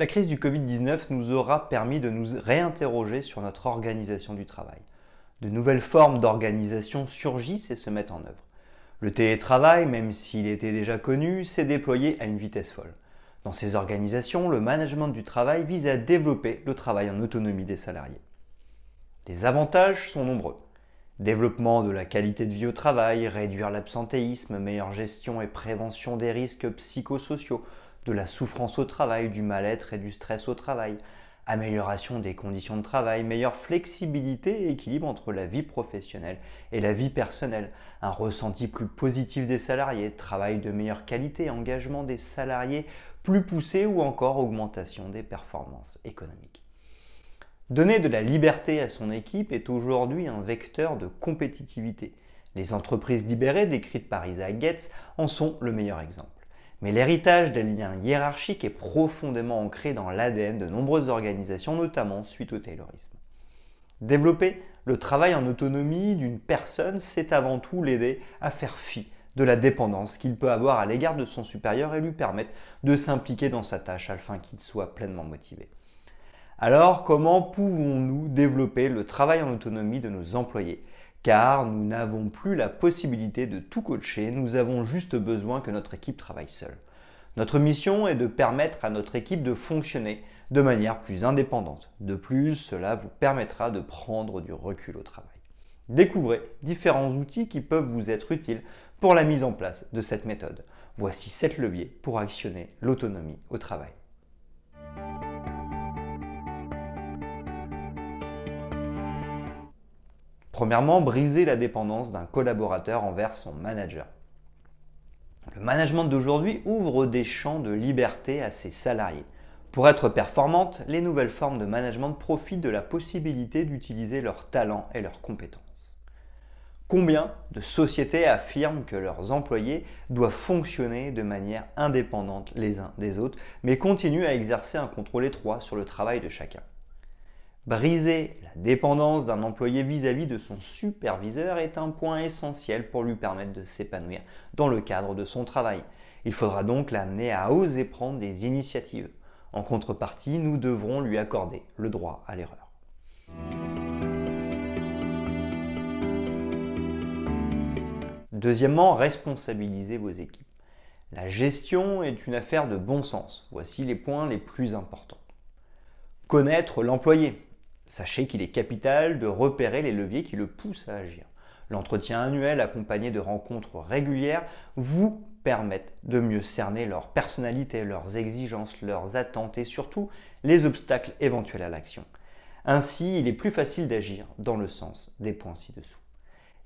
[0.00, 4.78] La crise du Covid-19 nous aura permis de nous réinterroger sur notre organisation du travail.
[5.42, 8.46] De nouvelles formes d'organisation surgissent et se mettent en œuvre.
[9.00, 12.94] Le télétravail, même s'il était déjà connu, s'est déployé à une vitesse folle.
[13.44, 17.76] Dans ces organisations, le management du travail vise à développer le travail en autonomie des
[17.76, 18.22] salariés.
[19.28, 20.56] Les avantages sont nombreux.
[21.18, 26.32] Développement de la qualité de vie au travail, réduire l'absentéisme, meilleure gestion et prévention des
[26.32, 27.62] risques psychosociaux,
[28.06, 30.98] de la souffrance au travail, du mal-être et du stress au travail,
[31.46, 36.38] amélioration des conditions de travail, meilleure flexibilité et équilibre entre la vie professionnelle
[36.72, 42.04] et la vie personnelle, un ressenti plus positif des salariés, travail de meilleure qualité, engagement
[42.04, 42.86] des salariés
[43.22, 46.62] plus poussé ou encore augmentation des performances économiques.
[47.68, 52.14] Donner de la liberté à son équipe est aujourd'hui un vecteur de compétitivité.
[52.56, 56.39] Les entreprises libérées décrites par Isaac Getz en sont le meilleur exemple.
[56.82, 62.52] Mais l'héritage des liens hiérarchiques est profondément ancré dans l'ADN de nombreuses organisations, notamment suite
[62.52, 63.12] au Taylorisme.
[64.00, 69.44] Développer le travail en autonomie d'une personne, c'est avant tout l'aider à faire fi de
[69.44, 72.50] la dépendance qu'il peut avoir à l'égard de son supérieur et lui permettre
[72.82, 75.68] de s'impliquer dans sa tâche afin qu'il soit pleinement motivé.
[76.58, 80.84] Alors, comment pouvons-nous développer le travail en autonomie de nos employés?
[81.22, 85.94] Car nous n'avons plus la possibilité de tout coacher, nous avons juste besoin que notre
[85.94, 86.78] équipe travaille seule.
[87.36, 91.90] Notre mission est de permettre à notre équipe de fonctionner de manière plus indépendante.
[92.00, 95.30] De plus, cela vous permettra de prendre du recul au travail.
[95.88, 98.62] Découvrez différents outils qui peuvent vous être utiles
[99.00, 100.64] pour la mise en place de cette méthode.
[100.96, 103.90] Voici 7 leviers pour actionner l'autonomie au travail.
[110.60, 114.04] Premièrement, briser la dépendance d'un collaborateur envers son manager.
[115.54, 119.24] Le management d'aujourd'hui ouvre des champs de liberté à ses salariés.
[119.72, 124.86] Pour être performante, les nouvelles formes de management profitent de la possibilité d'utiliser leurs talents
[124.92, 125.94] et leurs compétences.
[126.88, 133.18] Combien de sociétés affirment que leurs employés doivent fonctionner de manière indépendante les uns des
[133.18, 136.60] autres, mais continuent à exercer un contrôle étroit sur le travail de chacun?
[137.66, 143.16] Briser la dépendance d'un employé vis-à-vis de son superviseur est un point essentiel pour lui
[143.16, 144.22] permettre de s'épanouir
[144.54, 145.84] dans le cadre de son travail.
[146.24, 149.10] Il faudra donc l'amener à oser prendre des initiatives.
[149.52, 152.70] En contrepartie, nous devrons lui accorder le droit à l'erreur.
[158.32, 160.46] Deuxièmement, responsabiliser vos équipes.
[161.12, 163.48] La gestion est une affaire de bon sens.
[163.50, 165.18] Voici les points les plus importants.
[166.26, 167.49] Connaître l'employé.
[167.90, 171.24] Sachez qu'il est capital de repérer les leviers qui le poussent à agir.
[171.70, 174.44] L'entretien annuel accompagné de rencontres régulières
[174.76, 180.08] vous permettent de mieux cerner leur personnalité, leurs exigences, leurs attentes et surtout
[180.44, 182.04] les obstacles éventuels à l'action.
[182.64, 185.98] Ainsi, il est plus facile d'agir dans le sens des points ci-dessous.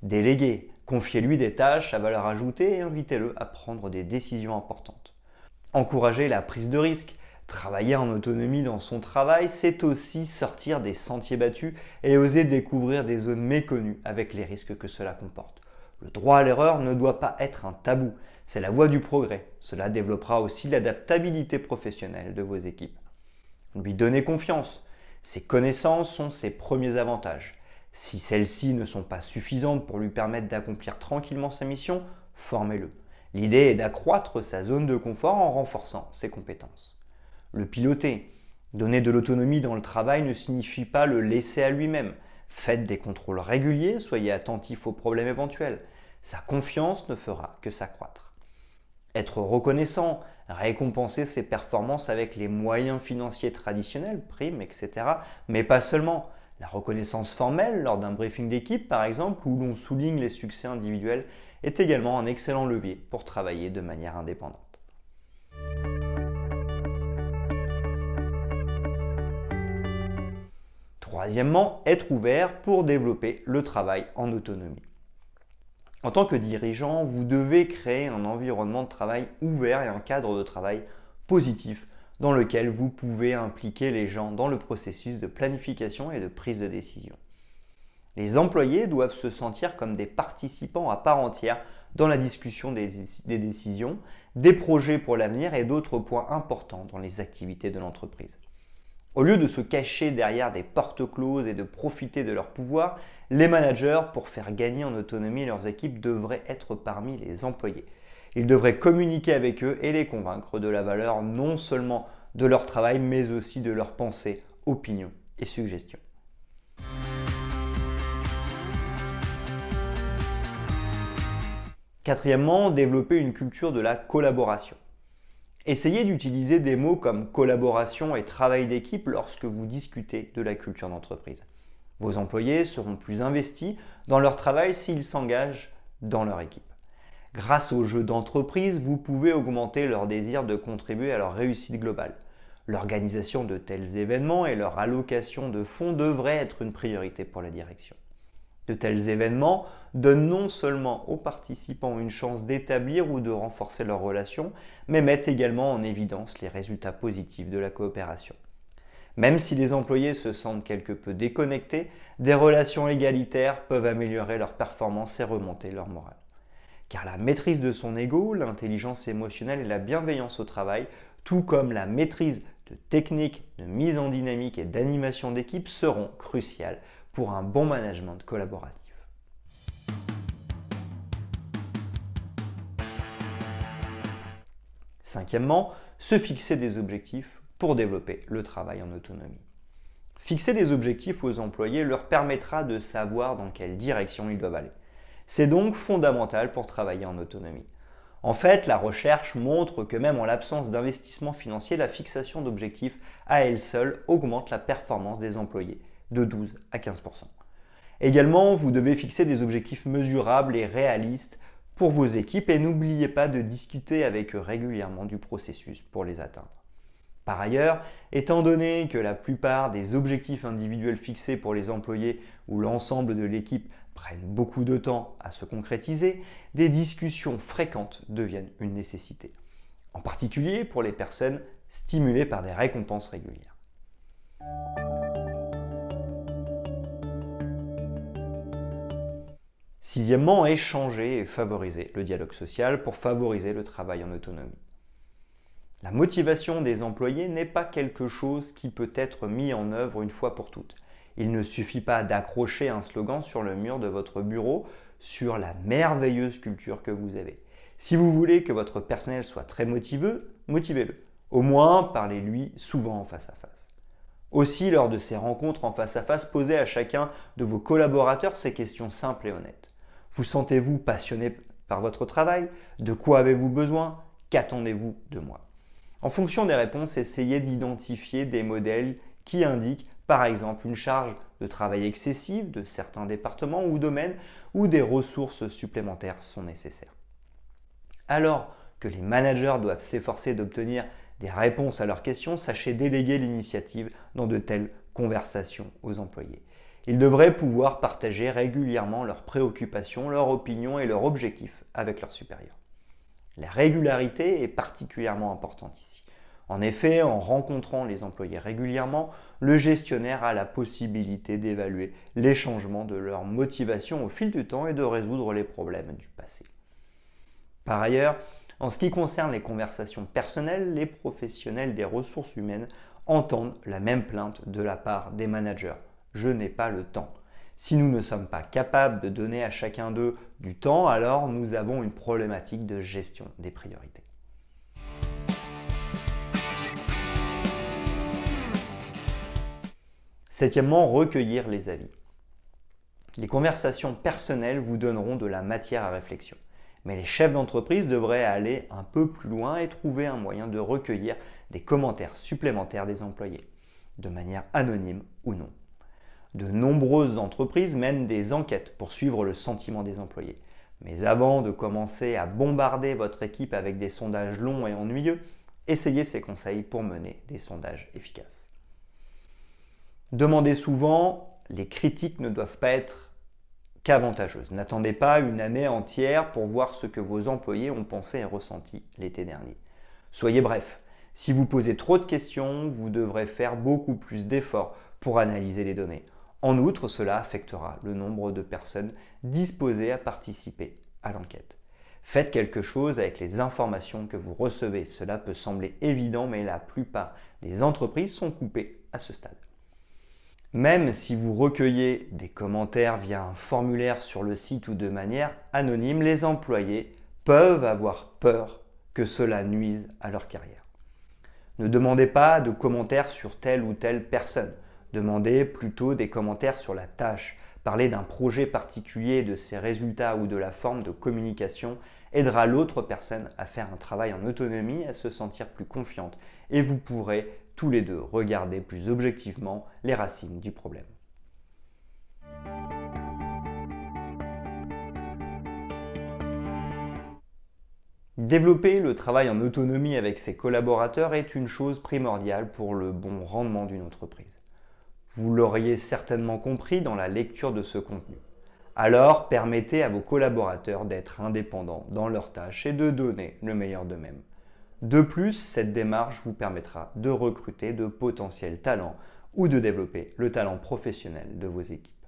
[0.02, 5.14] Déléguer, confiez-lui des tâches à valeur ajoutée et invitez-le à prendre des décisions importantes.
[5.72, 10.94] Encouragez la prise de risque, Travailler en autonomie dans son travail, c'est aussi sortir des
[10.94, 15.60] sentiers battus et oser découvrir des zones méconnues avec les risques que cela comporte.
[16.00, 18.14] Le droit à l'erreur ne doit pas être un tabou,
[18.46, 19.46] c'est la voie du progrès.
[19.60, 22.98] Cela développera aussi l'adaptabilité professionnelle de vos équipes.
[23.74, 24.82] Lui donner confiance.
[25.22, 27.54] Ses connaissances sont ses premiers avantages.
[27.92, 32.02] Si celles-ci ne sont pas suffisantes pour lui permettre d'accomplir tranquillement sa mission,
[32.34, 32.90] formez-le.
[33.34, 36.96] L'idée est d'accroître sa zone de confort en renforçant ses compétences
[37.54, 38.30] le piloter.
[38.72, 42.14] Donner de l'autonomie dans le travail ne signifie pas le laisser à lui-même.
[42.48, 45.80] Faites des contrôles réguliers, soyez attentif aux problèmes éventuels.
[46.22, 48.32] Sa confiance ne fera que s'accroître.
[49.14, 54.90] Être reconnaissant, récompenser ses performances avec les moyens financiers traditionnels, primes, etc.
[55.48, 56.30] Mais pas seulement.
[56.60, 61.26] La reconnaissance formelle lors d'un briefing d'équipe, par exemple, où l'on souligne les succès individuels,
[61.62, 64.63] est également un excellent levier pour travailler de manière indépendante.
[71.14, 74.82] Troisièmement, être ouvert pour développer le travail en autonomie.
[76.02, 80.36] En tant que dirigeant, vous devez créer un environnement de travail ouvert et un cadre
[80.36, 80.82] de travail
[81.28, 81.86] positif
[82.18, 86.58] dans lequel vous pouvez impliquer les gens dans le processus de planification et de prise
[86.58, 87.14] de décision.
[88.16, 91.64] Les employés doivent se sentir comme des participants à part entière
[91.94, 92.88] dans la discussion des,
[93.24, 93.98] décisions,
[94.34, 98.36] des projets pour l'avenir et d'autres points importants dans les activités de l'entreprise.
[99.14, 102.98] Au lieu de se cacher derrière des portes closes et de profiter de leur pouvoir,
[103.30, 107.86] les managers, pour faire gagner en autonomie leurs équipes, devraient être parmi les employés.
[108.34, 112.66] Ils devraient communiquer avec eux et les convaincre de la valeur non seulement de leur
[112.66, 116.00] travail, mais aussi de leurs pensées, opinions et suggestions.
[122.02, 124.76] Quatrièmement, développer une culture de la collaboration.
[125.66, 130.90] Essayez d'utiliser des mots comme collaboration et travail d'équipe lorsque vous discutez de la culture
[130.90, 131.42] d'entreprise.
[132.00, 133.76] Vos employés seront plus investis
[134.06, 135.72] dans leur travail s'ils s'engagent
[136.02, 136.70] dans leur équipe.
[137.32, 142.14] Grâce au jeu d'entreprise, vous pouvez augmenter leur désir de contribuer à leur réussite globale.
[142.66, 147.50] L'organisation de tels événements et leur allocation de fonds devraient être une priorité pour la
[147.50, 147.96] direction.
[148.66, 154.00] De tels événements donnent non seulement aux participants une chance d'établir ou de renforcer leurs
[154.00, 154.52] relations,
[154.88, 158.34] mais mettent également en évidence les résultats positifs de la coopération.
[159.16, 161.88] Même si les employés se sentent quelque peu déconnectés,
[162.18, 166.16] des relations égalitaires peuvent améliorer leur performance et remonter leur morale.
[166.88, 170.86] Car la maîtrise de son ego, l'intelligence émotionnelle et la bienveillance au travail,
[171.22, 176.80] tout comme la maîtrise de techniques de mise en dynamique et d'animation d'équipe seront cruciales
[177.14, 178.82] pour un bon management collaboratif.
[185.00, 189.40] Cinquièmement, se fixer des objectifs pour développer le travail en autonomie.
[190.18, 194.72] Fixer des objectifs aux employés leur permettra de savoir dans quelle direction ils doivent aller.
[195.26, 197.66] C'est donc fondamental pour travailler en autonomie.
[198.24, 203.42] En fait, la recherche montre que même en l'absence d'investissement financier, la fixation d'objectifs à
[203.42, 205.80] elle seule augmente la performance des employés
[206.14, 207.02] de 12 à 15
[208.00, 211.38] Également, vous devez fixer des objectifs mesurables et réalistes
[211.74, 216.20] pour vos équipes et n'oubliez pas de discuter avec eux régulièrement du processus pour les
[216.20, 216.64] atteindre.
[217.24, 217.82] Par ailleurs,
[218.12, 223.24] étant donné que la plupart des objectifs individuels fixés pour les employés ou l'ensemble de
[223.24, 226.22] l'équipe prennent beaucoup de temps à se concrétiser,
[226.54, 229.32] des discussions fréquentes deviennent une nécessité,
[229.94, 233.56] en particulier pour les personnes stimulées par des récompenses régulières.
[239.86, 244.56] Sixièmement, échanger et favoriser le dialogue social pour favoriser le travail en autonomie.
[245.82, 250.08] La motivation des employés n'est pas quelque chose qui peut être mis en œuvre une
[250.08, 250.74] fois pour toutes.
[251.18, 254.66] Il ne suffit pas d'accrocher un slogan sur le mur de votre bureau
[255.00, 257.38] sur la merveilleuse culture que vous avez.
[257.76, 260.14] Si vous voulez que votre personnel soit très motivé,
[260.48, 260.96] motivez-le.
[261.30, 263.50] Au moins, parlez-lui souvent en face à face.
[264.30, 268.38] Aussi, lors de ces rencontres en face à face, posez à chacun de vos collaborateurs
[268.38, 269.73] ces questions simples et honnêtes.
[270.14, 272.48] Vous sentez-vous passionné par votre travail?
[272.78, 274.00] De quoi avez-vous besoin?
[274.30, 275.48] Qu'attendez-vous de moi?
[276.02, 281.48] En fonction des réponses, essayez d'identifier des modèles qui indiquent par exemple une charge de
[281.48, 284.14] travail excessive de certains départements ou domaines
[284.52, 286.94] où des ressources supplémentaires sont nécessaires.
[288.06, 290.84] Alors que les managers doivent s'efforcer d'obtenir
[291.18, 296.44] des réponses à leurs questions, sachez déléguer l'initiative dans de telles conversations aux employés.
[296.86, 302.58] Ils devraient pouvoir partager régulièrement leurs préoccupations, leurs opinions et leurs objectifs avec leurs supérieurs.
[303.38, 306.04] La régularité est particulièrement importante ici.
[306.50, 309.10] En effet, en rencontrant les employés régulièrement,
[309.40, 314.66] le gestionnaire a la possibilité d'évaluer les changements de leur motivation au fil du temps
[314.66, 316.44] et de résoudre les problèmes du passé.
[317.64, 318.16] Par ailleurs,
[318.60, 322.68] en ce qui concerne les conversations personnelles, les professionnels des ressources humaines
[323.06, 325.74] entendent la même plainte de la part des managers
[326.14, 327.12] je n'ai pas le temps.
[327.56, 331.54] Si nous ne sommes pas capables de donner à chacun d'eux du temps, alors nous
[331.54, 334.02] avons une problématique de gestion des priorités.
[340.28, 341.90] Septièmement, recueillir les avis.
[343.16, 346.36] Les conversations personnelles vous donneront de la matière à réflexion.
[346.84, 350.58] Mais les chefs d'entreprise devraient aller un peu plus loin et trouver un moyen de
[350.58, 351.14] recueillir
[351.52, 353.48] des commentaires supplémentaires des employés,
[353.98, 355.50] de manière anonyme ou non.
[356.34, 360.38] De nombreuses entreprises mènent des enquêtes pour suivre le sentiment des employés.
[360.80, 365.20] Mais avant de commencer à bombarder votre équipe avec des sondages longs et ennuyeux,
[365.68, 368.48] essayez ces conseils pour mener des sondages efficaces.
[370.12, 373.10] Demandez souvent, les critiques ne doivent pas être
[373.84, 374.50] qu'avantageuses.
[374.50, 378.82] N'attendez pas une année entière pour voir ce que vos employés ont pensé et ressenti
[378.98, 379.56] l'été dernier.
[380.10, 380.80] Soyez bref.
[381.14, 385.74] Si vous posez trop de questions, vous devrez faire beaucoup plus d'efforts pour analyser les
[385.74, 386.04] données.
[386.44, 391.56] En outre, cela affectera le nombre de personnes disposées à participer à l'enquête.
[392.02, 394.84] Faites quelque chose avec les informations que vous recevez.
[394.84, 399.38] Cela peut sembler évident, mais la plupart des entreprises sont coupées à ce stade.
[400.52, 405.34] Même si vous recueillez des commentaires via un formulaire sur le site ou de manière
[405.54, 408.60] anonyme, les employés peuvent avoir peur
[408.92, 410.66] que cela nuise à leur carrière.
[411.58, 414.52] Ne demandez pas de commentaires sur telle ou telle personne.
[414.94, 417.36] Demandez plutôt des commentaires sur la tâche.
[417.64, 421.78] Parler d'un projet particulier, de ses résultats ou de la forme de communication
[422.12, 426.16] aidera l'autre personne à faire un travail en autonomie, à se sentir plus confiante
[426.48, 430.84] et vous pourrez tous les deux regarder plus objectivement les racines du problème.
[438.16, 443.24] Développer le travail en autonomie avec ses collaborateurs est une chose primordiale pour le bon
[443.24, 444.33] rendement d'une entreprise.
[445.16, 448.16] Vous l'auriez certainement compris dans la lecture de ce contenu.
[448.74, 453.84] Alors permettez à vos collaborateurs d'être indépendants dans leurs tâches et de donner le meilleur
[453.84, 454.22] d'eux-mêmes.
[454.82, 458.96] De plus, cette démarche vous permettra de recruter de potentiels talents
[459.34, 462.03] ou de développer le talent professionnel de vos équipes.